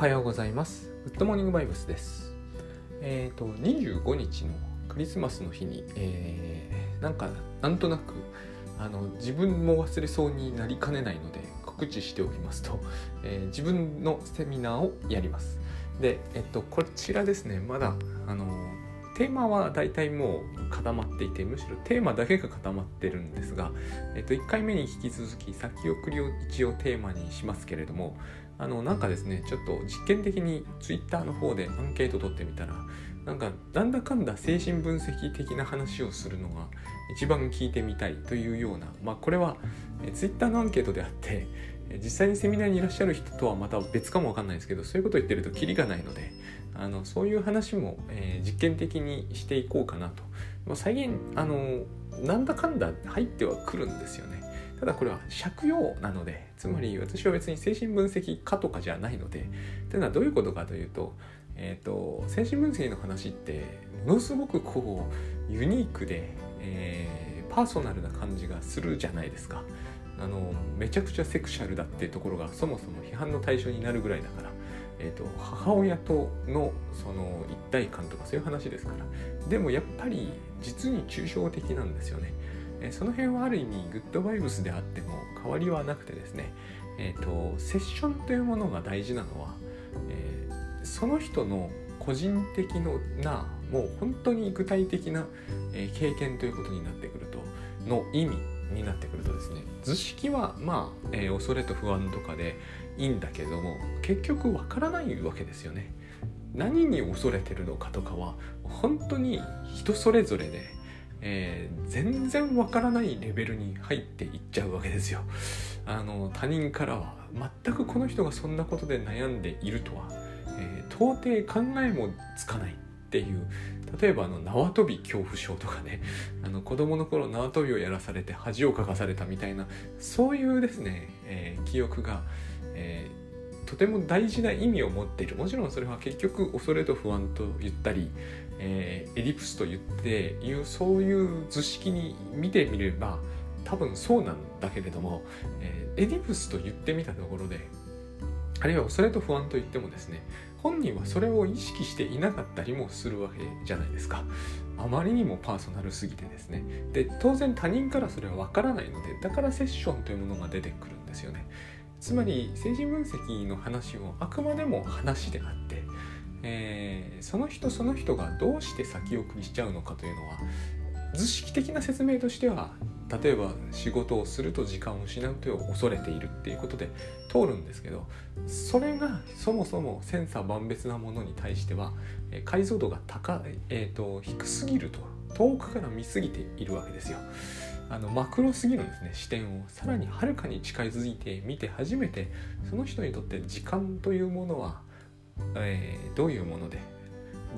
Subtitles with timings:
[0.00, 0.90] はようございます。
[1.04, 2.34] グッドモーニングバイブスです。
[3.02, 4.54] えっ、ー、と、25日の
[4.88, 7.28] クリスマスの日に、えー、なんか、
[7.60, 8.14] なんとなく、
[8.78, 12.80] あの、自分も忘れそうになりかねないので、告知しておきますと、
[13.22, 15.58] えー、自分のセミナーをやります。
[16.00, 17.94] で、えっと、こちらですね、まだ、
[18.26, 18.46] あの、
[19.20, 23.70] テーマは大体もう固まっていてむしろテーマだけが固まってるんですが、
[24.16, 28.16] えっと、1回目に引き続き先送りを一応テーマにしますけれども
[28.60, 32.74] あのなんかですねちょっと実験的に Twitter の方でアンケート取ってみたら
[33.24, 36.66] なんかなんだかんだ精神分析的な話をするのが
[37.16, 39.56] 一番聞いてみたいというようなまあこれは
[40.12, 41.46] Twitter のアンケートであって
[42.02, 46.30] 実際にセミナーにいらっしゃる人とはまた別かもわかんないですけどそういうことを言ってるとキリがないので
[46.74, 50.22] あのそういう話も、えー、実験的にしていこうかなと、
[50.66, 51.82] まあ、再現あの
[52.22, 54.49] なんだかんだ入ってはくるんですよね
[54.80, 59.46] ただこれは借用なのでつまり私は別に精神分析家とかじゃないので
[59.90, 61.12] というのはどういうことかというと,、
[61.54, 63.64] えーと、精神分析の話って
[64.06, 65.06] ものすごくこ
[65.50, 69.62] うユニークで、えー、パーソナルな感じがするじゃないですか。
[70.18, 74.50] あのめちゃくちゃセクシャルだっていうところがそもそも批判の対象になるぐらいだから、
[74.98, 82.34] えーと、母親とのその一体感とかそういう話ですからでもやっぱり実に抽象的なんですよね。
[82.80, 86.52] えその辺はある意味グッドバイブスであっても変わりはなくてですね、
[86.98, 89.54] えーと、セッションというものが大事なのは、
[90.08, 92.76] えー、その人の個人的
[93.22, 95.26] なもう本当に具体的な、
[95.72, 97.38] え、経験ということになってくると
[97.88, 98.36] の意味
[98.72, 102.56] になってくるとですね図式はまあ、えー、恐れと不安とかで
[102.96, 105.92] いいんだけども結局わからないわけですよね。
[106.52, 108.34] 何に恐れてるのかとかは
[108.64, 109.40] 本当に
[109.72, 110.79] 人それぞれで
[111.22, 115.20] えー、全然わからないレベルに入っていっちゃうわけですよ。
[115.86, 117.14] あの他人からは
[117.64, 120.08] 全くこの人がそんなことで悩んでいるとは、
[120.58, 122.74] えー、到底考えもつかないっ
[123.10, 123.46] ていう
[124.00, 126.00] 例えばあの縄跳び恐怖症とかね
[126.44, 129.66] あの子供の頃縄跳びをやらされて恥をかかされたみたいな
[129.98, 132.22] そういうですね、えー、記憶が、
[132.74, 138.10] えー、とても大事な意味を持っているもちろんそれは結局恐れと不安と言ったり
[138.62, 143.18] えー、エディプスと言っていうそういう図式に見てみれば
[143.64, 145.22] 多分そうなんだけれども、
[145.60, 147.60] えー、エディプスと言ってみたところで
[148.60, 150.22] あるいはそれと不安と言ってもですね
[150.62, 154.24] 本人はそれを意識していなかったりもするわけじゃないですか。
[154.76, 156.62] あまりにもパーソナルすぎてですね。
[156.92, 161.46] で当然他人からそれはわからないのでだからセッションというものが出てくるんですよね。
[161.98, 165.82] つまり精神分析の話をあくまでも話であって
[166.42, 170.38] えー、その人その人がどうして先送りしちゃうのかというのは
[171.14, 172.70] 図式的な説明としては
[173.22, 176.88] 例えば仕事をすると時間を失うという恐れているっていうことで
[177.28, 178.06] 通るんですけど
[178.46, 181.92] それがそもそも千差万別なものに対しては
[182.44, 185.00] 解像度が高い、えーと、低すぎると
[185.34, 187.18] 遠くから見すぎているわけですよ。
[187.88, 192.30] あのマクロすぎるんですね視点をさらにはるかに近づいて見て初めて
[192.68, 194.80] その人にとって時間というものは
[195.56, 196.78] えー、どういうもので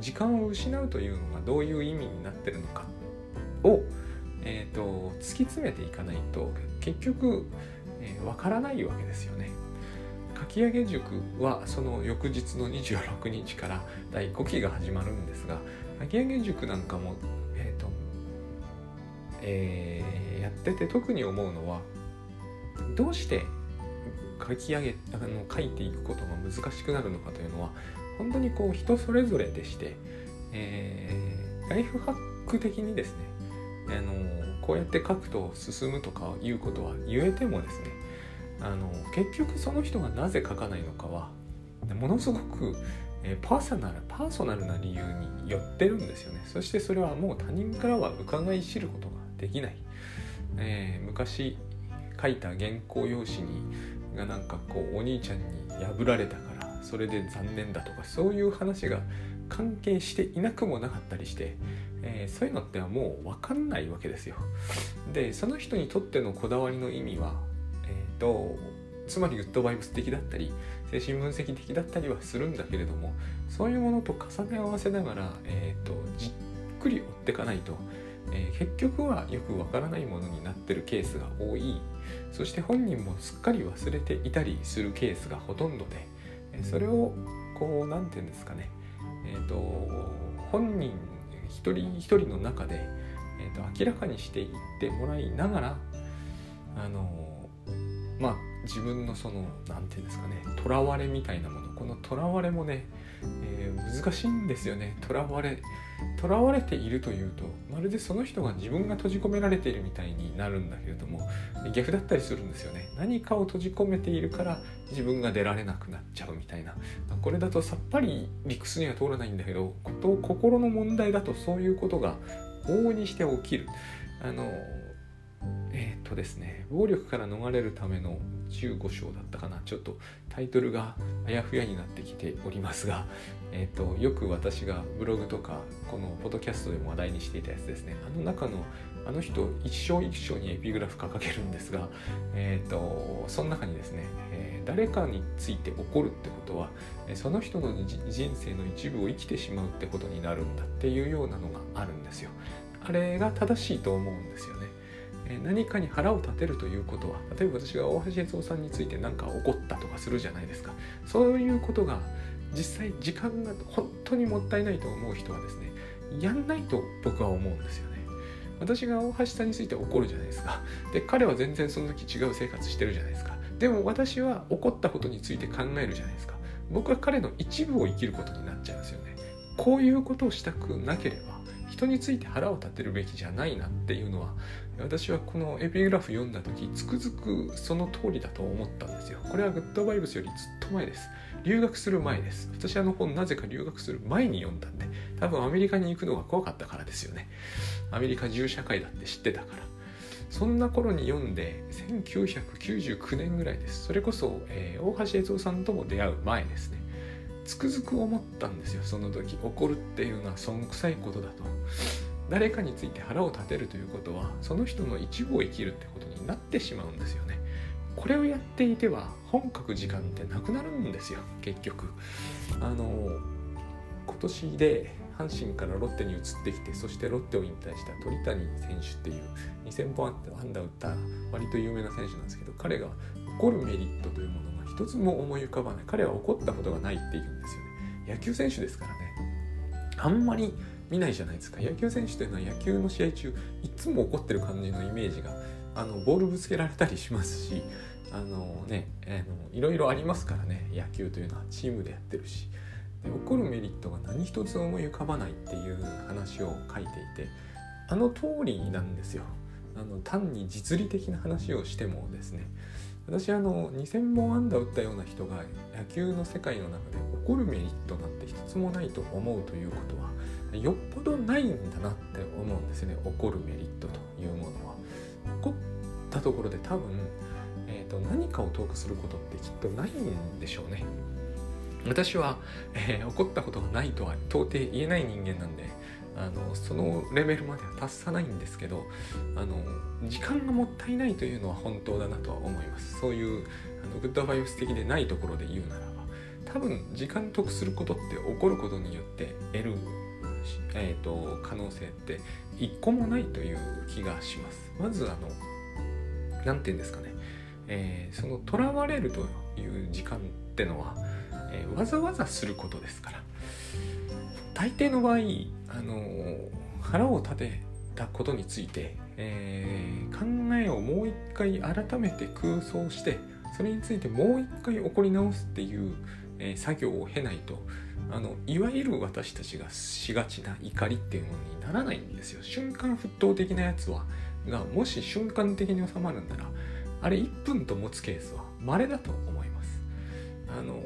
[0.00, 2.84] 時間を失うというのがどういう意味になってるのか
[3.62, 3.80] を、
[4.44, 6.50] えーと、突き詰めていかないと
[6.80, 7.46] 結局
[8.02, 9.50] えー、からないわけですよね。
[10.34, 15.58] かき上げ塾はその翌日の26日から第5期が始まるんですが
[16.00, 17.14] かき上げ塾なんかも、
[17.54, 17.86] えーと
[19.40, 21.80] えー、やってて特に思うのは
[22.96, 23.44] どうして
[24.46, 27.70] 書き上げあの書いていくことが難しくなるのかというのは
[28.18, 29.96] 本当にこう人それぞれでして、
[30.52, 37.86] えー、ライフハック的にですねあのこうやって書くと進むとかいうことは言えてもですね
[38.60, 41.30] あの結局その人がなぜ書かないのかは
[41.94, 42.76] ものすごく、
[43.24, 45.02] えー、パーソナルパーソナルな理由
[45.42, 46.40] によってるんですよね。
[46.46, 49.76] そしてそれはもう他人からは伺い知ることができない、
[50.58, 51.58] えー、昔
[52.20, 53.62] 書いた原稿用紙に
[54.16, 55.44] がなんかこうお兄ちゃんに
[55.84, 59.00] 破られたからそれで残念だとかそういう話が
[59.48, 61.56] 関係していなくもなかったりして、
[62.02, 64.36] えー、そういうのってはもう分かんないわけですよ。
[65.12, 67.34] でその人にとってのこだわりの意味は、
[67.86, 68.56] えーと、
[69.06, 70.52] つまりグッドバイブス的だったり
[70.90, 73.12] 精神分析的だったりはするんだけれども
[73.48, 76.30] そういうものと重ね合わせながら、えーと、じっ
[76.80, 77.76] くり追っていかないと、
[78.32, 81.80] えー、結局はよくわからないものになってるケースが多い。
[82.30, 87.14] そして本人もすっかり忘れていたりするケースがほとんどでそれを
[87.58, 88.70] こう何て言うんですかね。
[89.26, 89.54] え、ー、と
[90.50, 90.92] 本人
[91.48, 92.80] 一人一人の中で、
[93.40, 94.48] えーと、明らかにしていっ
[94.80, 95.78] てもらいながら
[96.76, 97.48] あの
[98.18, 101.72] まあ自分のその何て言うんですかねとらわれみたいなもの。
[101.74, 102.86] このとらわれもね、
[103.44, 104.96] えー、難しいんですよね。
[105.00, 105.58] とらわれ
[106.20, 111.28] とらわれているというとまるでその人が自分が閉じ込められているみたいになるんだけれども
[111.72, 112.88] 逆だったりするんですよね。
[112.96, 114.58] 何かを閉じ込めているから
[114.90, 116.74] 自分が出られなくなっちゃうみたいな。
[117.20, 122.16] これだとさっぱり理屈には通らないんだけどこと心の問題だとそういうことが
[122.66, 123.66] 往々にして起きる。
[124.22, 124.52] あの、
[126.12, 126.66] とですね。
[126.70, 128.18] 暴力から逃れるための
[128.50, 129.60] 15章だったかな。
[129.64, 129.98] ちょっと
[130.28, 130.94] タイトルが
[131.26, 133.06] あやふやになってきておりますが、
[133.52, 135.60] えーと、よく私がブログとか
[135.90, 137.96] このポッドキャストでも話題にしていたやつですね。
[138.06, 138.64] あの中の
[139.04, 141.88] あの人一章一章にエピグラフ掲げるんですが、
[142.36, 146.70] えーと、その中にですね、えー、誰かについて怒るってことは
[147.14, 147.98] その人の人
[148.36, 152.30] 生の一部を生きてしまうってことになるんだっていうようなのがあるんですよ。
[152.84, 154.61] あれが正しいと思うんですよね。
[155.42, 160.72] 何かに腹を立てるということは例えば私が大橋悦夫さんについて何か怒ったとかするじゃないですか。
[161.06, 162.00] そういうことが
[162.54, 165.72] 実際時間が本当にもったいないと思う人はですね
[166.20, 167.92] やんないと僕は思うんですよね。
[168.60, 170.60] 私が大橋さんについて怒るじゃないですか。
[170.92, 173.36] で彼は全然その時違う生活してるじゃないですか。
[173.58, 176.34] でも私は怒ったことについて考えるじゃないですか。
[176.70, 179.16] 僕は彼の一部を生きることになっちゃいますよね。
[179.56, 181.40] こういうことをしたくなければ
[181.70, 184.34] 人について腹を立てるべきじゃないなっていうのは
[184.82, 189.18] 私はこのエピグラフ読んだ時つくづくその通りだと思ったんですよ。
[189.30, 191.08] これはグッドバイブスよりずっと前です。
[191.44, 192.50] 留学する前です。
[192.52, 194.86] 私あの本なぜか留学する前に読んだんで
[195.18, 197.28] 多分アメリカに行くのが怖かったからですよね。
[197.90, 199.62] アメリカ銃社会だって知ってたから。
[200.30, 203.84] そんな頃に読んで1999年ぐらいです。
[203.84, 206.78] それこそ、えー、大橋悦夫さんとも出会う前ですね。
[207.44, 209.36] つくづく思ったんですよその時。
[209.42, 211.44] 怒るっていうのは損臭いことだと。
[212.30, 217.38] 誰かについて腹を立てるということはその人の一部を生きるってことになってしまうんですよね。
[217.94, 221.86] これをやっていては本格時間ってなくなるんですよ結局。
[222.60, 223.08] あの
[224.06, 229.22] 今年で阪神からロッテに移ってきてそしてロッテを引退した鳥谷選手っていう
[229.66, 230.96] 2000本安打打った
[231.30, 232.88] 割と有名な選手なんですけど彼が
[233.38, 235.84] 怒るメリットというものが一つも思い浮かばない。
[235.86, 238.14] 彼は怒ったことがないって言うんですよね。
[238.14, 238.98] 野球選手ですからね。
[239.98, 240.54] あんまり
[240.92, 241.58] 見ないじゃないですか。
[241.58, 245.34] 野球選手というのは野球の試合中いつも怒ってる感じのイメージが
[245.74, 247.62] あのボールぶつけられたりしますし
[248.12, 250.70] あのねあのいろいろありますからね。
[250.70, 252.50] 野球というのはチームでやってるし。
[253.02, 257.28] で怒るメリットが何一つ思い浮かばないっていう話を書いていて
[257.88, 259.24] あの通りなんですよ。
[259.74, 262.46] あの単に実利的な話をしてもですね。
[263.06, 265.42] 私あの2000本安打打ったような人が
[265.76, 270.10] 野球の世界の中で怒るメリットなんて一つもないと思うということは
[270.60, 274.74] よっぽどないんだなって思うんですね怒るメリットというものは。
[275.40, 275.52] 怒っ
[276.10, 276.90] たところで多分、
[277.68, 280.84] えーと、何かをトークすることってきっとないんでしょうね。
[281.86, 282.38] 私は、
[282.74, 285.64] えー、怒ったことがないとは到底言えない人間なんで
[286.16, 288.84] あのそのレベルまでは達さないんですけど
[289.34, 289.56] あの
[290.08, 293.46] 時間がもったいないというのは本当だなとは思いますそういう
[293.82, 299.74] あのグッドバイオス的でないところで言うならば多分時間得することって起こることによって得る
[300.74, 302.20] えーと、可能性って
[302.58, 303.58] 一個もないという
[303.88, 304.72] 気がします。
[304.78, 305.28] まずあの
[306.44, 307.14] 何て言うんですかね、
[307.68, 309.20] えー、その囚われると
[309.60, 310.20] いう時間っ
[310.54, 310.94] てのは、
[311.52, 313.22] えー、わざわざすることですから
[314.54, 315.16] 大抵の場合、
[315.68, 316.02] あの
[316.80, 317.60] 腹を立て
[317.94, 323.18] たことについて、えー、考えをもう一回改めて空想して
[323.56, 325.94] それについてもう一回起こり直すっていう、
[326.38, 327.58] え作業を経ないと
[328.10, 332.42] あのいわゆる私たちがしがちな怒りっていうものにならないんですよ。
[332.42, 334.04] 瞬間沸騰的なやつは。
[334.48, 336.44] がもし瞬間的に収まるんなら
[337.00, 339.80] あれ1分と持つケースは稀だと思います。
[340.48, 340.82] あの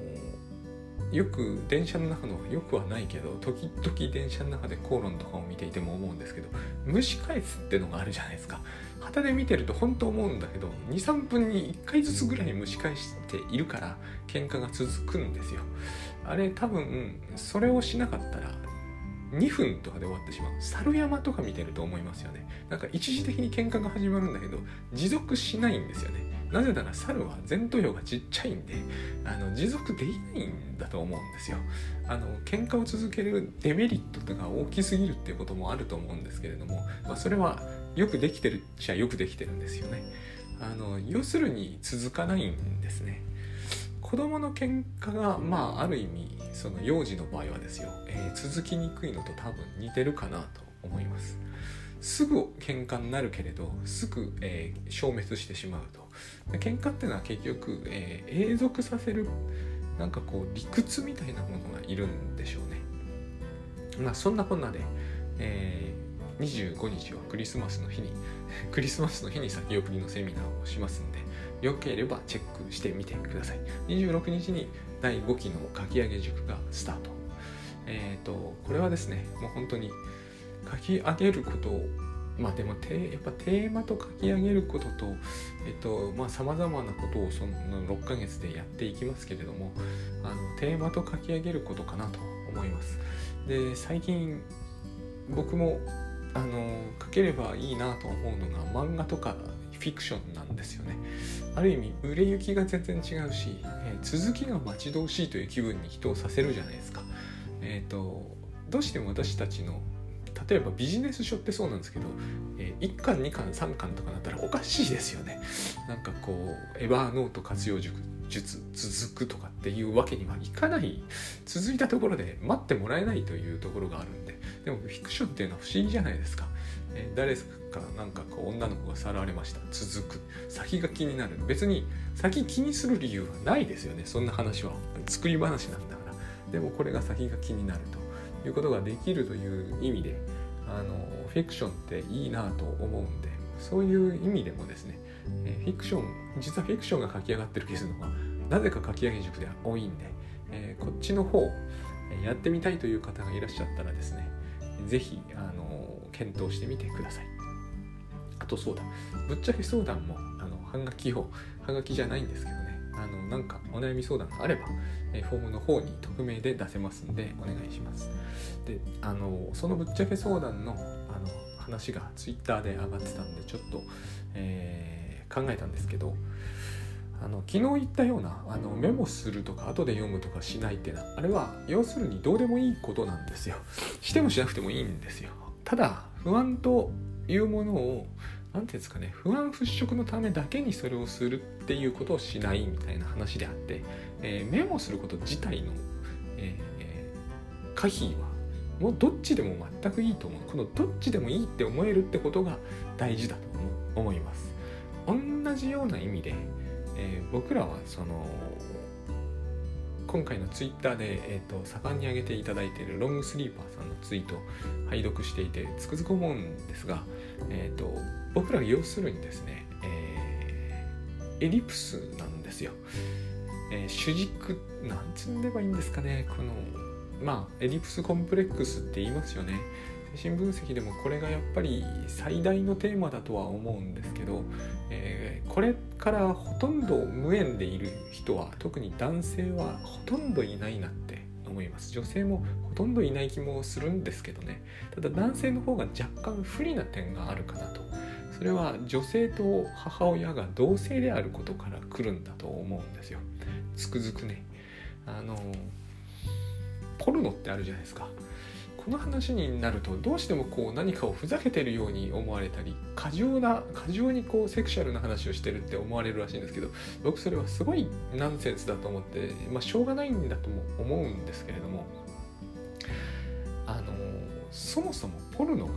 [1.13, 6.49] よく電車の中のよくはないけど時々電車の中で口論とかを見ていても思うんですけど
[6.93, 8.61] 蒸し返すってのがあるじゃないですか。
[9.07, 13.97] 旗で見てると本当思うんだけど23分に1回ずつぐらい蒸し返しているから
[14.27, 15.61] 喧嘩が続くんですよ。
[16.25, 18.51] あれ多分それをしなかったら
[19.33, 20.53] 2分とかで終わってしまう。
[20.61, 22.47] 猿山とか見てると思いますよね。
[22.69, 24.59] なんか一時的に喧嘩が始まるんだけど
[24.93, 26.27] 持続しないんですよね。
[26.51, 28.75] なぜなら猿は前頭葉がちっちゃいんで
[29.25, 31.59] あの持続できないんだと思うんですよ。
[32.09, 37.63] あの喧嘩を続けるデメリットとか大きすぎるっていうこともあると思うんですけれども、まあ、それは
[37.97, 40.03] よくできてるっちゃよくできてるんですよね。
[40.61, 43.23] あの要するに続かないんですね。
[44.01, 51.39] 子供の喧嘩がまあある意味その幼児の場合はですよ、えー、続きにくいのと多分似てるかなと思います。
[52.01, 56.07] すぐ喧嘩になるけれどすぐ、えー、消滅してしまうと。
[56.59, 59.27] 喧嘩っていうのは結局、えー、永続させる
[59.99, 62.81] なんかこう理屈みたいなものがいるんでしょうね。
[63.99, 64.81] まあそんなこんなで、
[65.39, 66.06] えー、
[66.39, 68.11] 25日はクリスマスの日に
[68.71, 71.19] クリスマスの日に先送りのセミナーをしますんで
[71.63, 73.59] よければチェックしてみてください。
[73.89, 74.69] 26日に
[75.01, 77.11] 第5期の書き上げ塾がスタート。
[77.87, 79.91] えっ、ー、とこれはですねもう本当に
[80.71, 81.89] 書き上げることを
[82.39, 82.79] まあでもやっ
[83.23, 85.07] ぱテーマと書き上げることと
[85.67, 87.53] えっとまあさまざまなことをその
[87.87, 89.73] 6ヶ月でやっていきますけれども
[90.23, 92.19] あのテーマと書き上げることかなと
[92.51, 92.99] 思います。
[93.49, 94.43] で最近
[95.31, 95.81] 僕も
[96.37, 99.37] あの書ければいいなと思うのが漫画とか
[99.73, 100.97] フィクションなんですよね。
[101.55, 107.03] ある意味売れ行きが全然違うし、えー、続きが待ち遠しいという気分に人をさせるじゃないですか。
[107.63, 108.37] えっ、ー、と
[108.69, 109.81] どうしても私たちの
[110.49, 112.07] 例えばビジネス書ってそうなんですけど、
[112.59, 115.41] えー、1巻2巻3巻とかなったらおかしいですよね。
[115.89, 117.81] なんかこうエヴァーノート活用
[118.29, 121.03] 術続くとかっていうわけにはいかない。
[121.45, 124.39] 続いたところで待ってもらえないというところがあるんで。
[124.65, 126.47] でもフィクションっていうのは不思議じゃないですか、
[126.95, 129.61] えー、誰かなんかこう女の子がさらわれました。
[129.71, 130.21] 続く。
[130.49, 131.39] 先が気になる。
[131.47, 134.03] 別に先気にする理由はないですよね。
[134.05, 134.73] そんな話は。
[135.09, 136.53] 作り話なんだから。
[136.53, 137.81] でもこれが先が気になる
[138.43, 140.17] ということができるという意味で
[140.69, 140.95] あの
[141.29, 143.29] フィクションっていいなと思うんで
[143.59, 144.99] そういう意味でもですね、
[145.45, 146.05] えフィクション
[146.41, 148.09] 実はフィクションが書き上がってるケースのが
[148.49, 150.11] なぜか書き上げ塾では多いんで、
[150.51, 151.51] えー、こっちの方
[152.11, 154.29] えやってみたいという方がいらっしゃったらですね
[154.87, 157.25] 是非あの検討してみてください。
[158.39, 158.83] あとそうだ。
[159.29, 161.29] ぶっちゃけ相談もあのはがきを
[161.67, 164.63] はがきじゃないんですけどねあのなんかお悩み相談があれば、
[165.13, 168.11] えフォームの方に匿名で出せますんでお願いします。
[168.67, 171.29] であのそのぶっちゃけ相談のあの
[171.59, 173.83] 話が Twitter で上がってたんでちょっと、
[174.35, 176.15] えー、考えたんですけど
[177.23, 183.57] あの昨日言ったようなあのメモするとか後で読むとかしないっていうのはあれは要するにどうでもいいことなんですよ。
[184.01, 185.31] してもしなくてもいいんですよ。
[185.65, 186.91] ただ不安と
[187.27, 188.09] いうものを何て
[188.53, 193.83] 言うんですかね不安払拭のためだけにそれをするっていうことをしないみたいな話であって、
[194.23, 195.73] えー、メモすること自体の、
[196.37, 198.27] えー、可否は
[198.81, 200.43] もうどっちでも全くいいと思う。
[200.43, 202.59] このどっちでもいいって思えるってことが
[202.99, 203.43] 大事だと
[203.99, 204.56] 思います。
[205.07, 206.35] 同じような意味で、
[206.97, 208.27] えー、僕らはその
[210.07, 214.39] 今回のツイッターで、えーと、盛んに上げていただいているロングスリーパーさんのツイートを
[214.89, 217.03] 拝読していてつくづく思うんですが、
[217.51, 217.91] えーと
[218.37, 222.73] 僕らは要するにですね、えー、エリプスなんですよ。
[223.73, 226.53] えー、主軸、なんつんでばいいんですかね、この、
[227.25, 229.59] まあ、エリプスコンプレックスって言いますよね。
[230.17, 234.43] 精神分析でもこれがやっぱり最大のテーマだとは思うんですけど、
[234.91, 241.93] えー、これからほとんど無縁でいる人は特に男性はほとんどいないなって思います。
[241.93, 244.63] 女性もほとんどいない気もするんですけどね。
[244.95, 247.81] ただ男性の方が若干不利な点があるかなと。
[248.37, 253.21] それは女性と母親が同性であることから来るんだと思うんですよ。
[253.77, 254.45] つくづくね。
[255.07, 255.37] あの
[256.99, 258.09] ポルノってあるじゃないですか。
[258.87, 266.69] この話になるとどうしてもこう何かをふざけてるように思われたり過剰な過剰にこうセクシャルな話をしてるって思われるらしいんですけど
[267.03, 271.85] 僕それはすごいナンセンスだと思ってまあしょうがないんだとも思うんですけれども
[273.67, 273.93] あの
[274.53, 275.73] そもそもポルノが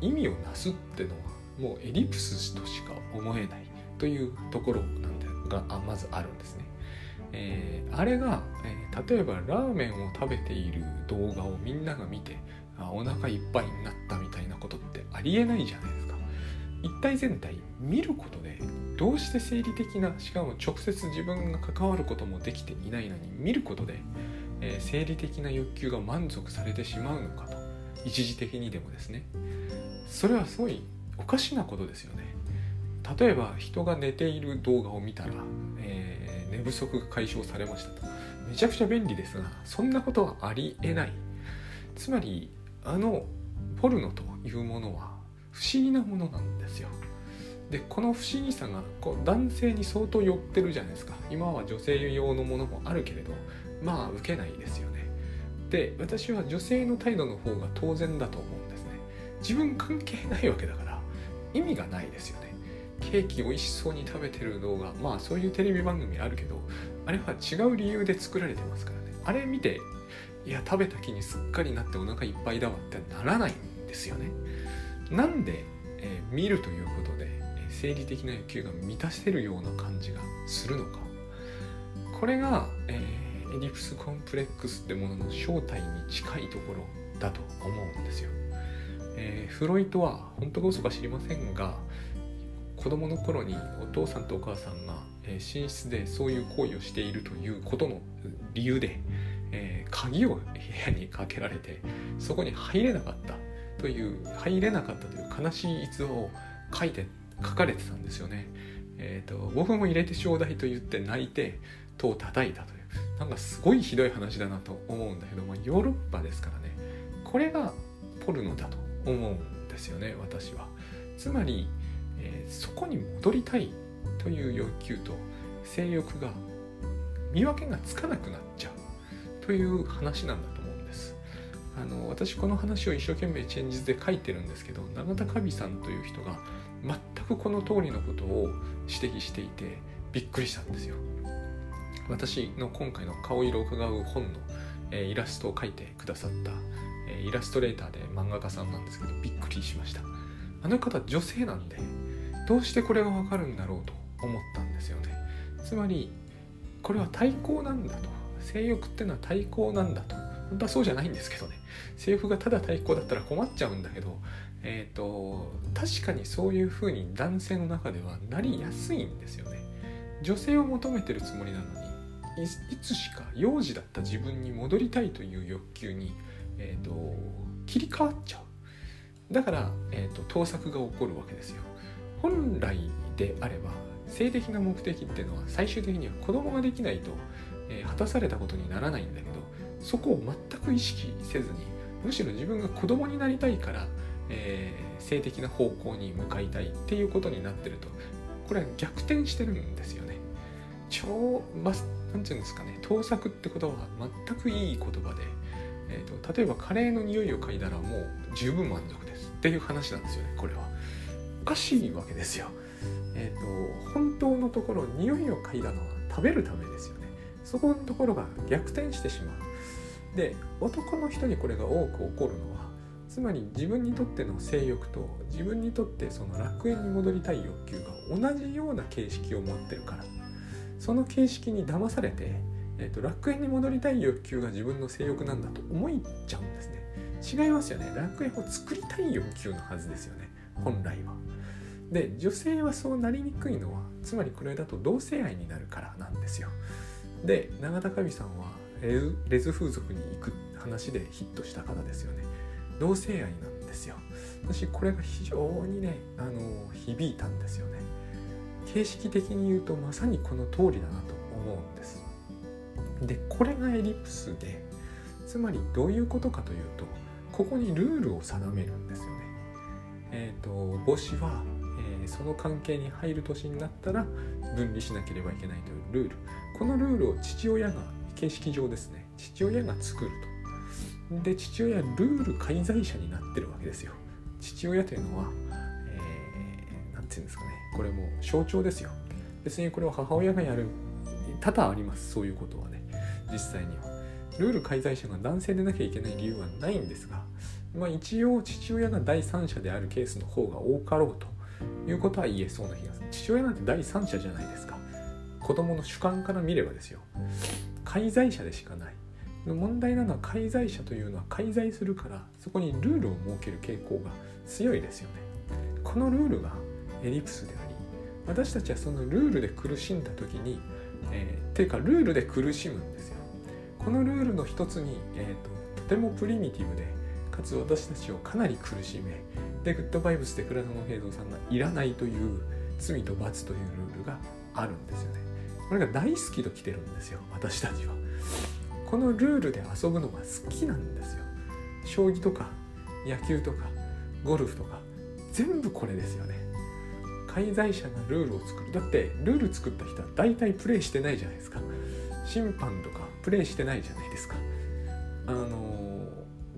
[0.00, 1.16] 意味をなすってのは
[1.58, 3.66] もうエリプスとしか思えない
[3.98, 6.67] というところなんでがまずあるんですね。
[7.32, 12.38] えー、あれが、えー、例えばラーメンを食べている動画をみんなが見て
[12.78, 16.08] あお腹いっぱいになったみたいなことってありえないじゃないですか。
[16.82, 18.60] 一体全体見ることで
[18.96, 24.00] どうして生理的なしかも直接自分が関わることもできていないのに見ることで、
[24.60, 27.56] えー、生理的な欲求が満足されてしまうのかと
[28.04, 29.24] 一時的にでもですね
[30.08, 30.82] それはすごい
[31.18, 32.34] おかしなことですよね
[33.18, 35.32] 例えば人が寝ている動画を見たら、
[35.78, 38.06] えー、寝不足が解消されましたと。
[38.48, 41.12] めちゃくちゃ便利ですがそんなことはありえない。
[41.96, 42.50] つまり
[42.84, 43.26] あの
[43.80, 45.18] ポルノというものは
[45.50, 46.88] 不思議なものなんですよ。
[47.70, 51.14] でこの不思議さがこう男性に相当寄ってるじゃないですか。
[51.30, 53.32] 今は女性用のものもあるけれど
[53.82, 55.06] まあ受けないですよね。
[55.68, 58.90] で私は女性の態度の方が当然だと思うんですね。
[59.40, 60.98] 自分関係ないわけだから
[61.52, 62.47] 意味がないですよね。
[63.10, 64.92] ケーキ美味しそうに食べてる動画。
[65.02, 66.60] まあそういうテレビ番組あるけど
[67.06, 69.14] あれは違う理由で作られてますからね。
[69.24, 69.80] あれ見て
[70.46, 74.30] いや食べた気にすっかりなってお腹いっぱいだわってならないんですよね。
[75.10, 75.64] なんで、
[75.98, 77.28] えー、見るということで、
[77.70, 80.98] 生理的な欲求が満たせるような感じがするのか。
[82.18, 86.84] これが、えー、エディプスコンプレックスってものの正体に近いところ
[87.18, 88.30] だと思うんですよ。
[89.16, 91.76] えー、フロイトは本当か嘘か知りませんが
[92.82, 94.94] 子供の頃にお父さんとお母さんが、
[95.24, 98.00] え、寝室でそういう行為をしているということの
[98.54, 99.00] 理由で、
[99.52, 100.42] えー、鍵を部
[100.86, 101.80] 屋にかけられて
[102.18, 103.34] そこに入れなかった
[103.80, 106.30] という入れなかったという悲しい逸話を
[106.72, 107.06] 書いて
[107.42, 108.46] 書かれてたんですよね。
[108.98, 111.60] えーと、僕も入れてちょうだいと言って泣いて
[111.96, 116.74] 戸を叩いたというなんかすごいひどい話だなと思うんだけど、ま、ヨーロッパですからね
[117.24, 117.72] これが
[118.26, 120.66] ポルノだと思うんですよね私は。
[121.16, 121.68] つまり、
[122.20, 123.70] えー、そこに戻りたい
[124.18, 125.12] という欲求と
[125.64, 126.32] 性欲が
[127.32, 131.14] 見分けがつかなくなっちゃうという話なんだと思うんです。
[131.80, 136.36] あの私この話を一生懸命チェンジズで書いてるんですけど永田カビさんという人が
[136.82, 138.48] 全くこの通りのことを
[138.88, 139.78] 指摘していて
[140.12, 140.96] びっくりしたんですよ。
[142.08, 144.40] 私の今回の顔色を伺う本の、
[144.90, 146.52] えー、イラストを描いてくださった、
[147.08, 150.00] えー、イラストレーターで漫画家さんなんですけどびっくりしました
[150.62, 151.76] あの方女性なんで
[152.48, 153.92] どうしてこれがわかるんだろうと
[154.24, 155.14] 思ったんですよね。
[155.62, 156.10] つまり
[156.82, 158.08] これは対抗なんだと。
[158.40, 160.16] 性欲ってのは対抗なんだと。
[160.48, 161.56] 本当はそうじゃないんですけどね。
[161.98, 164.18] 性欲がただ対抗だったら困っちゃうんだけど
[164.62, 169.58] え、と確かにそういうふうに男性の中ではなりやすいんですよね。
[170.22, 172.46] 女性を求めてるつもりなのにい
[172.80, 176.12] つしか幼児だった自分に戻りたいという欲求に、
[176.58, 177.14] えーと、
[177.66, 178.38] 切り替わっちゃ
[179.30, 179.34] う。
[179.34, 181.62] だから、えーと、盗作が起こるわけですよ。
[182.22, 182.78] 本来
[183.16, 183.70] であれば
[184.06, 187.10] 性的な目的っていうのは最終的には子供ができないと、
[187.68, 189.38] えー、果たされたことにならないんだけど
[189.80, 191.58] そこを全く意識せずに
[192.04, 193.86] むしろ自分が子供になりたいから、
[194.30, 197.88] えー、性的な方向に向かいたいっていうことになってると
[198.46, 200.16] これは逆転してるんですよね。
[200.88, 201.72] 超ま
[202.14, 203.74] 何て言うんですかね盗作って言葉は
[204.26, 205.22] 全くいい言葉で、
[205.90, 210.66] えーと、例えばカレーの匂いを嗅いだらもう十分満足ですっていう話なんですよねこれは。
[211.48, 212.48] かしいわけですよ。
[213.14, 217.08] えっ、ー、と本当のところ匂いを嗅いだのは食べるためですよね。
[217.44, 220.16] そこのところが逆転してしまう。
[220.16, 222.68] で男の人にこれが多く起こるのは
[223.08, 227.80] つまり自分にとっての性欲と自分にとってその楽園に戻りたい欲求
[228.20, 230.04] が同じような形式を持ってるから。
[230.78, 232.40] その形式に騙されて、
[232.78, 237.44] えーと、楽園に戻りたい欲求が自分の性欲なんだと思いちゃうんですね。
[237.44, 237.92] 違いますよね。
[237.96, 240.30] 楽園を作りたい欲求のはずですよね。
[240.54, 241.14] 本来は。
[241.90, 246.48] で女性はそうなりにくいのはつまりこれだと同性愛になるからなんですよ。
[247.24, 248.46] で永田神さんは
[248.80, 252.24] レズ風俗に行く話でヒットした方ですよね。
[252.78, 253.96] 同性愛なんですよ。
[254.44, 257.78] 私これが非常にねあの響いたんですよね。
[258.72, 262.02] 形式的に言うとまさにこの通りだなと思うんです。
[263.02, 264.62] でこれがエリプスで
[265.26, 266.84] つまりどういうことかというと
[267.32, 269.28] ここにルールを定めるんですよね。
[270.10, 271.42] えっ、ー、と母子は、
[272.08, 274.04] その関係に入る年になったら
[274.56, 276.16] 分離しなければいけないというルール。
[276.58, 277.74] このルールを父親が
[278.16, 279.06] 形式上ですね。
[279.16, 280.10] 父親が作る
[281.10, 281.22] と。
[281.22, 283.92] で父親ルール介在者になってるわけですよ。
[284.40, 285.32] 父親というのは何、
[285.94, 287.50] えー、て言うんですかね。
[287.76, 288.90] これも象徴ですよ。
[289.44, 290.66] 別にこれは母親がやる
[291.40, 292.12] 多々あります。
[292.12, 292.82] そういうことはね。
[293.30, 293.88] 実際には。
[294.38, 297.22] ルール介在者が男性でなきゃいけない理由はないんですが、
[297.76, 301.26] まあ、一応父親が第三者であるケースの方が多かろうと。
[301.86, 303.06] いうことは言えそうな気がする。
[303.10, 304.78] 父親なんて第三者じゃないですか。
[305.40, 307.00] 子供の主観から見ればですよ。
[307.84, 308.94] 介在者でしかない。
[309.46, 314.10] 問題なのは介在者というのは介在するからそこにルールを設ける傾向が
[314.46, 315.22] 強いですよね。
[315.82, 316.52] このルールが
[317.02, 317.74] エリプスであり
[318.26, 320.60] 私たちはそのルールで苦しんだ時に、
[321.10, 323.16] えー、ていうかルールで苦しむんですよ。
[323.78, 326.86] このルールの一つに、えーと、とてもプリミティブで
[327.30, 329.22] かつ私たちをかなり苦しめ
[329.68, 332.40] でグッドバイブスで倉園平蔵さんがいらないという
[332.78, 334.16] 罪と罰というルールが
[334.54, 335.20] あるんですよね。
[335.68, 337.92] これが大好きと来てるんですよ私たちは。
[338.86, 341.24] このルールで遊ぶのが好きなんですよ。
[341.84, 342.46] 将棋とか
[343.06, 343.68] 野球とか
[344.24, 344.78] ゴルフとか
[345.32, 346.34] 全部これですよね。
[347.26, 348.72] 介在者がルールを作る。
[348.72, 351.60] だってルール作った人は大体プレイしてないじゃないですか。
[352.24, 354.34] 審判とかプレイしてないじゃないですか。
[355.26, 356.08] あの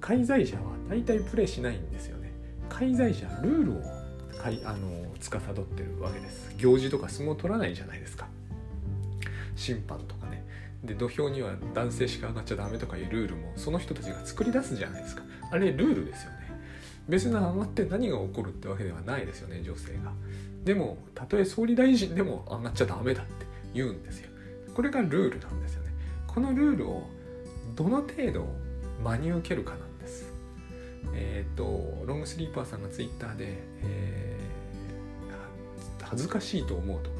[0.01, 2.20] 介在者は大体プレイしないんですよ
[2.71, 3.83] 介在者ルールを
[4.39, 4.89] かいあの
[5.21, 6.55] 司ってるわけです。
[6.57, 8.27] 行事とか相撲取らないじゃないですか。
[9.57, 10.47] 審判とかね。
[10.83, 15.23] で土俵には男性しか上がっちゃダメとかいうルールもその人たちが作り出すじゃないですか。
[15.51, 16.39] あれルールですよね。
[17.09, 20.13] 別に上がって何が起こるってわけではないですよね女性が。
[20.65, 24.31] でもたとえ総理大臣でも上がっちゃダメだって言うんですよ。
[24.75, 25.91] これがルールなんですよね。
[26.27, 27.07] このルールを
[27.75, 28.47] どの程度
[29.03, 29.79] 真に受けるかな
[31.15, 37.17] えっ、ー、とロングスリーパーさんがツイッターで、えー、恥ずかしいと思うとか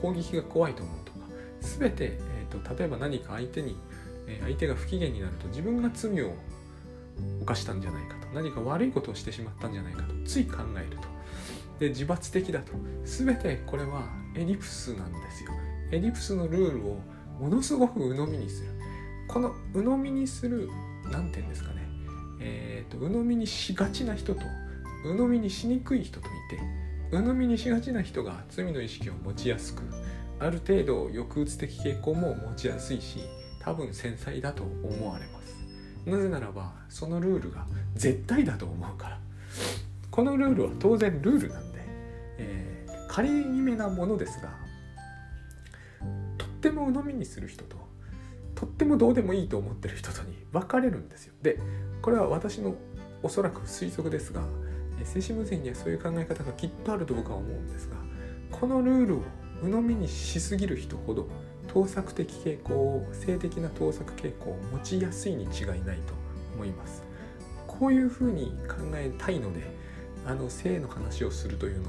[0.00, 1.18] 攻撃が怖いと思うとか
[1.60, 3.76] 全て、えーと、例えば何か相手に
[4.42, 6.34] 相手が不機嫌になると自分が罪を
[7.42, 11.16] 犯したんじゃないかと何か悪いことをしてしまったんじゃないかとつい考えると。
[11.78, 12.72] で自罰的だと。
[13.04, 15.52] 全てこれはエリプスなんですよ。
[15.92, 17.00] エリプスのルールを
[17.38, 18.70] ものすごく鵜呑みにする。
[19.28, 20.68] この鵜呑みにする
[21.10, 21.85] 何て言うんですかね。
[22.46, 24.42] えっ、ー、と鵜呑みにしがちな人と
[25.04, 26.60] 鵜呑みにしにくい人といて
[27.10, 29.82] 鵜呑みにしがちな人が罪の意識を持ちやすく
[30.38, 33.20] ある程度抑うつ的傾向も持ちやすいし
[33.60, 35.56] 多分繊細だと思われます。
[36.04, 39.20] なぜならばそのルールが絶対だと思うから。
[40.16, 41.80] このルールは当然ルールなんで、
[42.38, 44.48] えー、仮めなものですが
[46.38, 47.76] とっても鵜呑みにする人と
[48.56, 51.34] とってもどうでもいいと思ってる人とに分かれるんですよ。
[51.42, 51.60] で
[52.02, 52.74] これは私の
[53.22, 54.42] おそらく推測ですが
[55.04, 57.96] 精神分析にはそういう考え方がきっとあると僕は思うんですが
[58.50, 59.22] このルールを
[59.62, 61.28] 鵜呑みにしすぎる人ほど
[61.68, 66.14] 盗作的傾向を性的な盗作傾向を持ちやすいに違いないと
[66.54, 67.04] 思います。
[67.66, 69.60] こういうふうに考えたいので
[70.24, 71.88] あの性の話をするというのが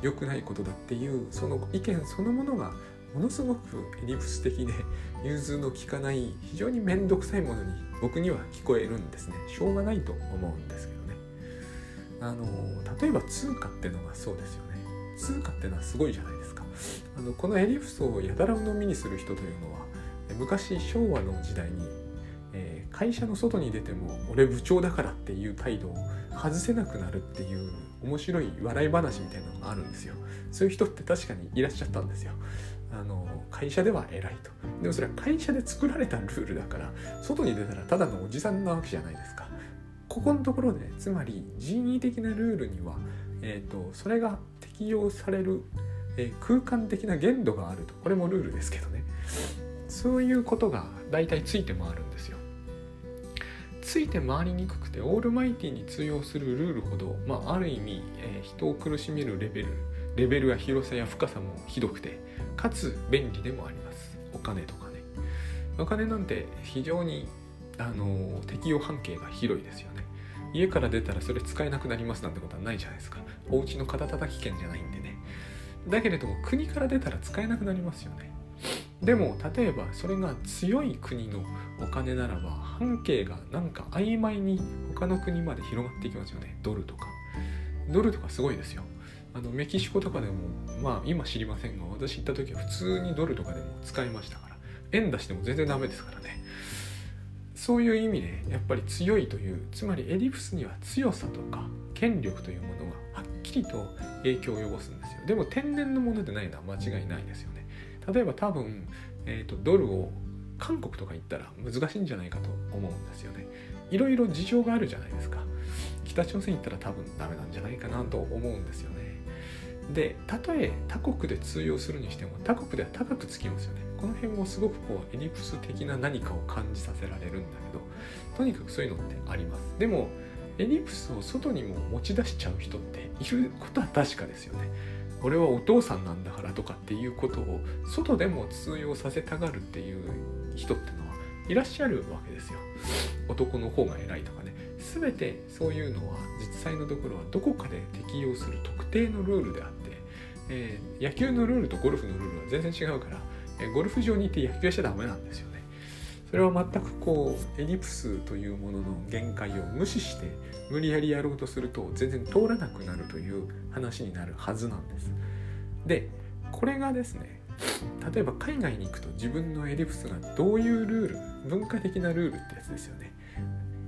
[0.00, 2.72] 良くないことだっていうその意見そのものが
[3.14, 4.72] ものすごくエリプス的で
[5.24, 7.72] 融通の利かない非常に面倒くさいものに
[8.02, 9.34] 僕には聞こえるんですね。
[9.48, 11.14] しょうがないと思うんですけどね。
[12.20, 12.44] あの
[13.00, 14.74] 例えば通貨ってのがそうですよね。
[15.16, 16.64] 通貨ってのはすごいじゃないですか。
[17.16, 19.86] あのこのエリプスをやたら飲みにする人というのは
[20.38, 21.86] 昔昭和の時代に、
[22.52, 25.96] えー、会社の外に出ても俺部長だからっていう態度を
[26.36, 27.70] 外せなくなるっていう
[28.02, 30.14] 面白い笑い話みたいなのがあるんですよ。
[30.50, 32.32] そういう人って確かにいらっしゃったんですよ。
[33.00, 34.50] あの会社では偉いと。
[34.82, 39.48] でもそれは会社で作られたルールだから外に出たらただのおじさんなわけじゃないですか。
[40.08, 42.94] ここのところでつまり人為的なルールには、
[43.42, 45.62] えーと、それが適用される、
[46.16, 47.94] えー、空間的な限度があると。
[47.94, 49.02] これもルールですけどね。
[49.88, 52.38] そういうことが大体ついて回るんですよ。
[53.82, 59.68] ついて回りにくくてオールマイティに通用するルールほど、まあ、ある意味、えー、人を苦しめるレベル
[60.16, 62.18] レベルや広さや深さもひどくて
[62.56, 64.18] かつ便利でもあります。
[64.32, 65.02] お金とかね。
[65.78, 67.28] お金なんて非常に
[67.78, 70.04] あの適用半径が広いですよね。
[70.52, 73.18] 家から出たらそれ使えなくなりますなんてことはないじゃないですか。
[73.50, 75.16] お家の肩たたき券じゃないんでね。
[75.88, 78.32] だけれども国から出たら使えなくなりますよね。
[79.02, 81.44] でも例えばそれが強い国の
[81.82, 84.60] お金ならば半径がなんか曖昧に
[84.94, 86.58] 他の国まで広がっていきますよね。
[86.62, 87.06] ドルとか。
[87.90, 88.82] ドルとかすごいですよ。
[89.34, 90.34] あのメキシコとかでも
[90.80, 94.56] まあ今知りませんが私行った時は普通にドルとかでも使いましたから
[94.92, 96.42] 円出しても全然ダメですからね。
[97.54, 105.26] そういう意味でやっぱり強いというつまりエリプスには強さとか権力というものがはっきりと影響を及ぼすんですよ。
[105.26, 107.66] でも天然のものでないのは間違いないですよね。
[108.12, 108.86] 例えば多分、
[109.24, 110.12] えーと、ドルを
[110.58, 113.46] 韓国とか行ったら難しいんじゃないかと思うんですよね。
[113.90, 115.38] いろいろ事情があるじゃないですか。
[116.04, 119.03] 北朝鮮行ったら多分ダメなんじゃないかなと思うんですよね。
[119.92, 123.82] でたとえ他国で通用するにしても他国では高くつきますよね。
[124.00, 127.80] この辺もすごくこうエリプス的な何かを感じさせられるんだけど
[128.36, 129.78] とにかくそういうのってあります。
[129.78, 130.08] でも
[130.58, 134.68] エリプスを外にも持ち出しちゃう人っていることは確かですよね。
[135.22, 140.04] 俺はお父さんなんだからとかっていうことを外でも通用させたがるっていう
[140.54, 141.14] 人ってのは
[141.48, 142.58] いらっしゃるわけですよ。
[143.28, 144.43] 男の方が偉いとか
[144.92, 149.90] 全てそういうのは実際のところはどこかで適用する特定のルールであって、
[150.50, 153.18] えー、野球のルールとゴルフのルールは全然違うから、
[153.60, 155.54] えー、ゴルフ場に行って野球はしちゃダメなんですよね。
[156.30, 160.32] それは全くこうエリプスというものの限界を無視して
[160.68, 165.12] 無理やりやろうとすると全然通らなくなるという話になるはずなんです。
[165.86, 166.08] で
[166.50, 167.40] これがですね
[168.12, 173.13] 例えば海外に行くと自分のエディプスがどういうルール文化的なルールってやつですよね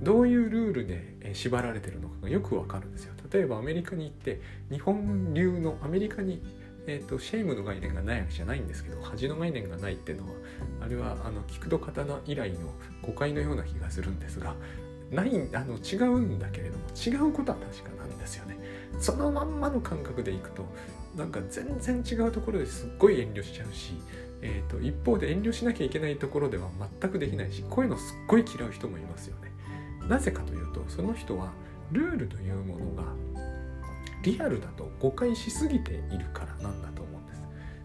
[0.01, 3.13] どういうルールで縛られてるのかがよくわかるんですよ。
[3.31, 6.41] 例えばアメリカに行って日本流のアメリカに、
[6.85, 10.33] えーと、 shame の概念がないわけじゃないんですけど恥の概念がないっていうのは
[10.81, 12.59] あれはあの菊と刀以来の
[13.01, 14.55] 誤解のような気がするんですが
[15.11, 18.57] ないあの違うんだけれども違うことは確かなんですよね。
[18.99, 20.65] そのまんまの感覚でいくと
[21.15, 23.93] なんか全然違うところですっごい遠慮しちゃうし、
[24.41, 26.69] えーと、一方で遠慮しなきゃいけないところでは
[27.01, 29.56] 全くできないしこういうのすっごい嫌う人もいますよね。
[30.07, 31.51] なぜかというとその人は
[31.91, 33.03] ルールというものが
[34.23, 37.41] リアルだと誤解しすぎているからなんだと思うんです。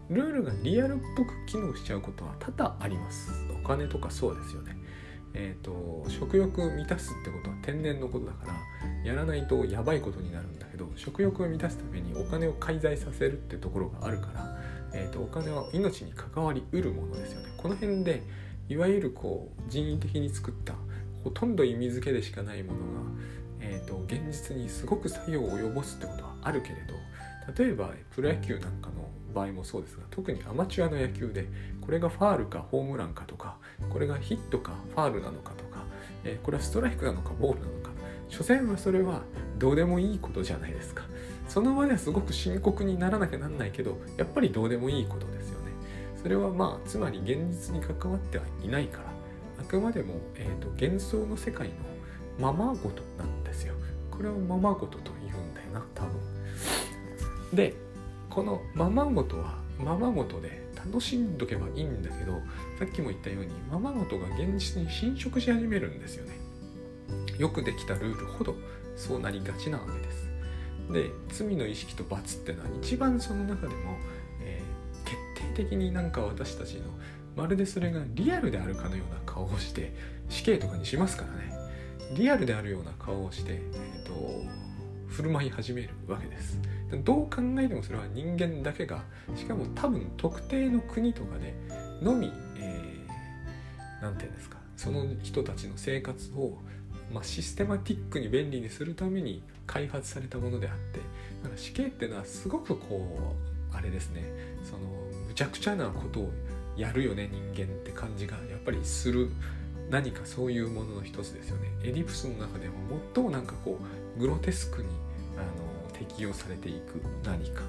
[0.09, 3.31] ルールがリアルっぽく機能しちゃうことは多々あります。
[3.63, 4.75] お金とかそうですよね。
[5.35, 8.53] えーと、食欲満たすってことは天然のことだから
[9.03, 14.59] やらないとやばいことになるんだけど食欲を満たすためにお金を介在させるってところがあるから、
[14.93, 17.47] えーと、お金は命に関わりうるものですよね。
[17.57, 18.21] この辺で
[18.69, 20.75] いわゆるこう人為的に作った
[21.23, 22.83] ほとんど意味付けでしかないものが、
[23.61, 26.93] えーと、現実にすごく作用を及ぼすってことはあるけれど
[27.61, 31.47] 例えばプロ野球なんかの場合もそうですが特にアマチュアの野球で
[31.81, 33.57] これがファールかホームランかとか
[33.89, 35.83] これがヒットかファールなのかとか、
[36.23, 37.89] えー、これはストライクなのかボールなのか
[38.29, 39.21] 所詮はそれは
[39.59, 41.03] どうでもいいことじゃないですか。
[41.47, 45.71] その場ではすごく深刻にならなきゃなんないけどやっぱりどうでもいいことですよね。
[46.21, 49.12] それはまあつまり現実に関わってはいないから。
[49.63, 51.73] あくまでも、えーと、幻想の世界の
[52.37, 53.73] ままごとなんですよ。
[54.11, 56.11] これをままごとと言うんだよな多分。
[57.53, 57.73] で
[58.29, 62.41] このままごとはままごとで楽しんどけばいいんだけど
[62.77, 66.37] さっきも言ったようにままごとが現実に侵食し始めるんですよね。
[67.37, 68.55] よくできたルールほど
[68.97, 70.29] そうなりがちなわけです。
[70.91, 73.97] で罪の意識と罰ってのは一番その中でも、
[74.41, 76.81] えー、決定的になんか私たちの
[77.35, 79.93] まるでそれがリアルであるかのような顔をして
[80.29, 81.53] 死刑とかにしますからね。
[82.15, 84.43] リアルであるような顔をして、えーと、
[85.07, 86.59] 振る舞い始めるわけです。
[87.03, 89.03] どう考えてもそれは人間だけが
[89.35, 91.55] しかも多分特定の国とかで
[92.03, 96.59] のみ何、えー、て言うんですかその人たちの生活を
[97.13, 100.99] まあ、システマティックに便利にするために開発されたものであって
[101.43, 103.35] だから死刑っていうのはすごくこ
[103.71, 104.23] うあれですね。
[104.63, 104.79] その
[105.27, 106.31] むちゃくちゃなことを
[106.77, 109.29] やるよね人間って感じがやっぱりする
[109.89, 111.69] 何かそういうものの一つですよね。
[111.83, 112.73] エディプスの中でも
[113.13, 113.79] 最もなんかこ
[114.17, 114.87] うグロテスクに
[115.37, 117.61] あの適用されていく何か。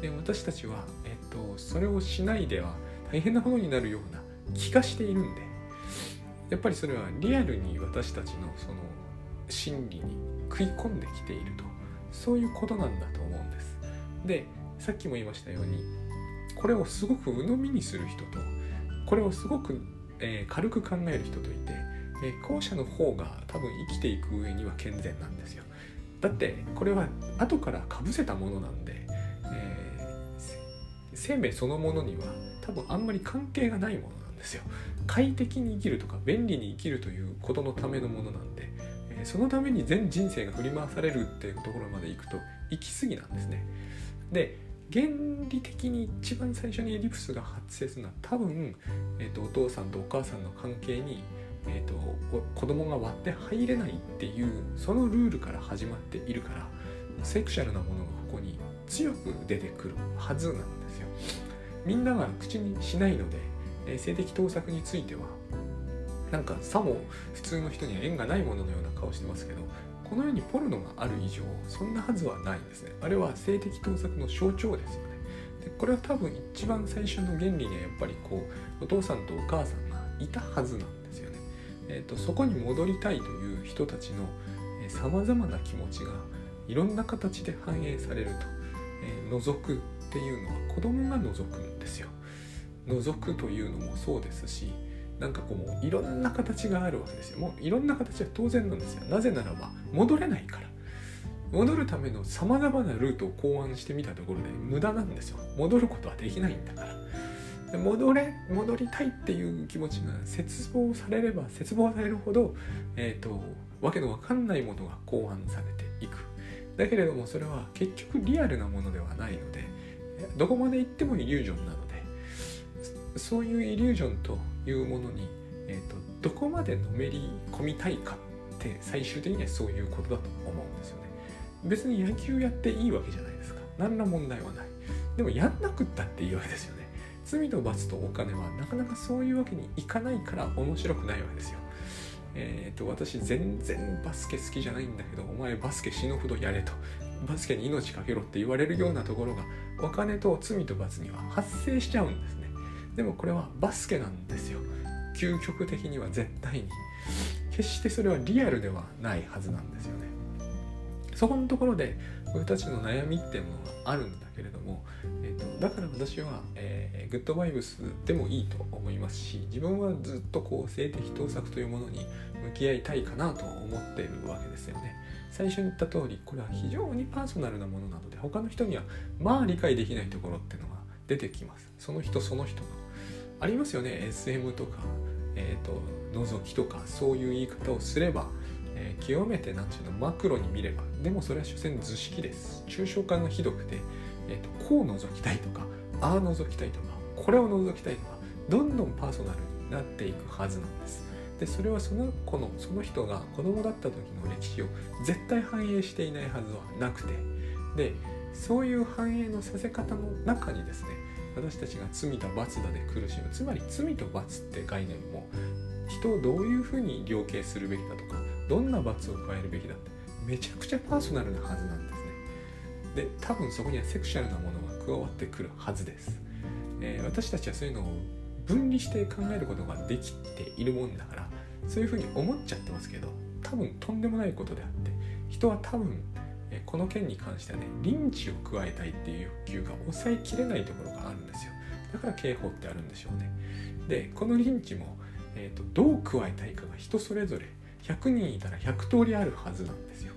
[0.00, 2.74] で私たちは、えっと、それをしないでは
[3.10, 4.22] 大変なことになるような
[4.54, 5.42] 気がしているんで。
[6.50, 8.74] やっぱりそれはリアルに私たちのその
[9.48, 10.16] 心理に
[10.50, 11.72] 食い込んできていると。
[12.12, 13.76] そういうことなんだと思うんです。
[14.24, 14.46] で
[14.78, 15.82] さっきも言いましたように
[16.62, 18.38] これをすごく鵜呑みにする人と
[19.04, 19.82] これをすごく、
[20.20, 21.72] えー、軽く考える人といて、
[22.24, 25.64] え、後者の方が多分生きていく上には健全なんですよ
[26.20, 29.06] だってこれは後からかぶせたものなんで、
[29.52, 30.40] えー、
[31.14, 32.26] 生命そのものには
[32.64, 34.62] 多分あんまり関係がないものなんですよ
[35.08, 38.70] 快適に生きるとか便利に生きるということのためのものなんで
[39.10, 42.36] えそのために全人生が振り回されるっていうところまで行くと
[42.70, 43.64] 行き過ぎなんですね。
[44.30, 44.58] で
[44.92, 45.06] 原
[45.48, 48.76] 理的に一番最初にエリプスが発生するのは多分、
[49.18, 51.22] えーと、お父さんとお母さんの関係に、
[51.66, 51.94] えーと、
[52.54, 56.68] 子供が割って入れないっていうそのルールから始まっているから
[57.22, 61.06] セクシャルなものがここに強く出てくるはずなんですよ。
[61.86, 63.38] みんなが口にしないので、
[63.86, 65.22] えー、性的盗作については
[66.30, 66.96] なんかさも
[67.32, 69.62] 普通の人には縁がないもののような顔してますけど
[70.12, 72.92] この世にポルノがある以上そんなはずはないんですね。
[73.00, 75.08] あれは性的盗作の象徴ですよね。
[75.64, 78.46] でこれは多分一番最初の原理にはやっぱりこ
[78.78, 81.38] うお父さんとお母さんがいたはずなんですよね、
[81.88, 84.28] えーと、そこに戻りたいという人たちの
[84.88, 86.12] さまざまな気持ちが
[86.68, 88.32] いろんな形で反映されると、
[89.02, 89.78] えー、覗くっ
[90.12, 92.08] ていうのは子供が覗くんですよ。
[92.86, 94.74] 覗くというのもそうですし
[95.22, 97.38] なんかこういろんな形があるわけですよ。
[97.38, 99.04] もういろんな形は当然なんですよ。
[99.04, 100.66] なぜならば戻れないから。
[101.52, 105.38] 戻るためのさまざまなルートを考案してみたところで無駄なんですよ。
[105.56, 106.82] 戻ることはできないんだか
[107.72, 107.78] ら。
[107.78, 112.54] 戻れ戻りたいっていう気持ちが切望されれば切望されるほど、
[112.96, 113.42] えーと、
[113.80, 116.16] わけのわかんないものが考案されていく。
[116.76, 119.64] だけれどもそれは結局リアルなものではないので
[120.36, 122.02] どこまで行ってもイリュージョンなので
[123.16, 125.28] そういうイリュージョンというものに、
[125.68, 128.16] えーと、どこまでのめり込みたいか
[128.54, 131.02] って最終的にはそういうことだと思うんですよね。
[131.64, 133.60] 別に野球やっていいわけじゃないですか。
[133.78, 134.66] 何ら問題はない。
[135.16, 136.88] でもやんなくったっていいわけですよね。
[137.24, 141.58] 罪と罰とお金はなかなかそういうわけにいかないから面白くないわけですよ。
[142.34, 146.72] えっ、ー、と、私全然バスケ好きじゃないんだけど、お前バスケ死ぬほどやれと。
[147.26, 149.44] バスケに命かけろって言われるようなところが
[149.80, 152.41] お金と罪と罰には発生しちゃうんですね。
[152.96, 154.60] でもこれはバスケなんですよ。
[155.16, 156.68] 究極的には絶対に。
[157.50, 160.06] 決してそれはリアルではないはずなんですよね。
[161.14, 161.98] そこのところで
[162.34, 163.52] 俺たちの悩みっていうの
[163.84, 164.84] はあるんだけれども、
[165.22, 172.06] えーと、だから私は、えー、グッドバイブスでもいいと思いますし自分はずっとこう性的盗作というものに
[172.44, 174.96] 向き合いたいかなと思っているわけですよね。
[175.30, 178.82] 最初に言った通りこれは非常にパーソナルなものなので他の人には
[179.18, 180.71] まあ理解できないところっていうのが
[181.16, 181.72] 出てきます。
[181.78, 182.66] その人その人の
[183.40, 184.06] ありますよね。
[184.08, 184.78] SM とか、
[185.34, 188.28] えーと、覗きとかそういう言い方をすれば
[188.74, 190.82] えー、極めて何ていうのマクロに見れば。
[191.02, 192.64] でもそれは所詮図式です。
[192.66, 193.78] 抽象化がひどくて、
[194.28, 195.62] えーと、こう覗きたいとか
[196.00, 198.16] ああ覗きたいとかこれを覗きたいとか
[198.48, 201.04] どんどんパーソナルになっていくはずなんです。
[201.38, 203.94] でそれはその子のその人が子供だった時
[204.24, 204.66] の歴史を
[205.04, 207.12] 絶対反映していないはずはなくて。
[207.76, 207.94] で
[208.34, 210.88] そういう反映のさせ方の中にですね
[211.34, 213.28] 私たちが罪だ罰だで苦しむ。
[213.32, 215.26] つまり罪と罰って概念も
[215.88, 219.90] 人をどういうふうに量刑するべきだとかどんな罰を加えるべきだって
[220.26, 222.02] めちゃくちゃパーソナルなはずなんですね。
[222.94, 226.20] で多分そこにはセクシャルなものが加わってくるはずです、
[226.80, 227.84] えー、私たちはそういうのを
[228.46, 231.28] 分離して考えることができているもんだから
[231.68, 233.08] そういうふうに思っちゃってますけど
[233.42, 234.90] 多分とんでもないことであって
[235.28, 236.02] 人は多分
[236.66, 241.52] この件に関してはねリンチを加えたいっていう欲求が抑えきれないところがあるんですよ
[241.92, 243.30] だから刑法ってあるんでしょうね
[243.88, 244.96] でこのリンチも、
[245.34, 247.46] えーとどう加えたいかが人それぞれ
[247.82, 250.12] 100人いたら100通りあるはずなんですよ。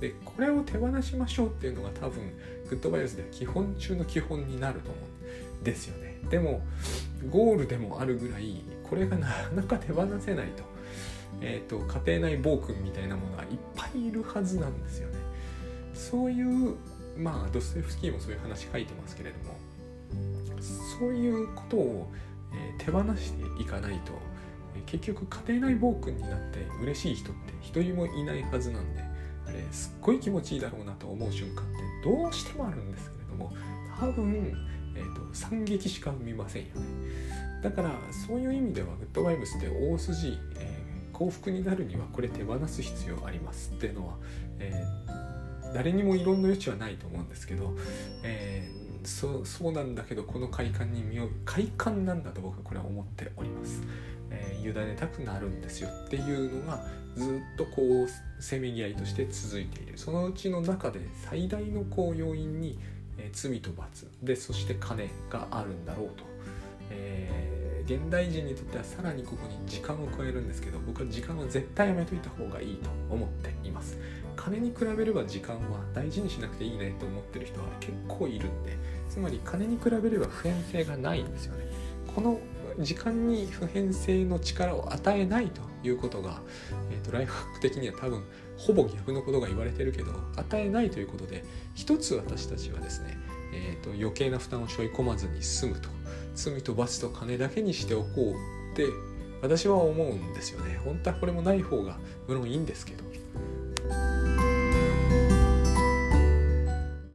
[0.00, 2.32] でこれを手放しましょうっていうのが多分
[2.70, 4.98] グッドバイアスでは基本中の基本になると思
[5.58, 6.18] うんですよね。
[6.30, 6.62] でも
[7.28, 10.62] ゴールでもあるぐらいこれがなかなか手放せないと,、
[11.42, 15.18] えーと、家庭内暴君みたいなものがいっぱいいるはずなんですよね。
[16.00, 16.76] そういう
[17.16, 19.56] まあドステフスキーもそういう話書いてますけれども
[20.98, 22.10] そういうことを、
[22.52, 24.12] えー、手放していかないと
[24.86, 29.02] 結局家庭内暴君になって嬉しい人って一人もいないはずなんで
[29.46, 31.72] あれすっごい気持ちいいだろうなと思う瞬間って
[32.04, 33.52] どうしてもあるんですけれども
[33.98, 34.56] 多分、
[34.96, 36.80] えーと、惨劇しか見ませんよね。
[37.62, 37.90] だから
[38.26, 44.14] そういう意味ではグッドバイブスって大筋、えー、幸福になるにはこれ手放す必要ありますっていうのは、
[44.58, 45.29] えー、
[45.72, 47.74] 誰にも異論の余地はないと思うんですけど、
[48.22, 53.82] えー、そそうなんだけどこの快感に身を快感なんだと僕はこれは思っております。
[54.32, 56.84] えー、委ねたくなるんですよっていうのが
[57.16, 59.98] ずっとこうせめぎ合いとして続いている。
[59.98, 62.78] そのうちの中で最大のこう要因に、
[63.18, 64.08] えー、罪と罰。
[64.22, 66.24] でそして金があるんだろうと、
[66.90, 67.59] え、
[67.90, 73.98] 現代人にとってはさらにここに時間を加えるんですけど僕は時間は絶対やめといた方がいいと思っています。
[74.36, 78.78] 金に比べれば時間は大事にしなくていいねと思ってる人は結構いるんで。
[79.10, 81.64] つまり金に比べれば普遍性がないんですよね。
[82.14, 82.38] この
[82.78, 86.40] 時間に普遍性の力を与えないということが、
[86.92, 88.22] えーと、ライフハック的には多分
[88.56, 93.18] ほぼ逆のことが言われてるけど与えないということで一つ私たちはですね、
[93.52, 95.88] えーと、余計な負担を背負い込まずに済むと。
[96.34, 98.86] 罪と罰と金だけにしておこうって
[99.42, 100.78] 私は思うんですよね。
[100.84, 103.10] 本当はこれもない方が無論いいんですけど。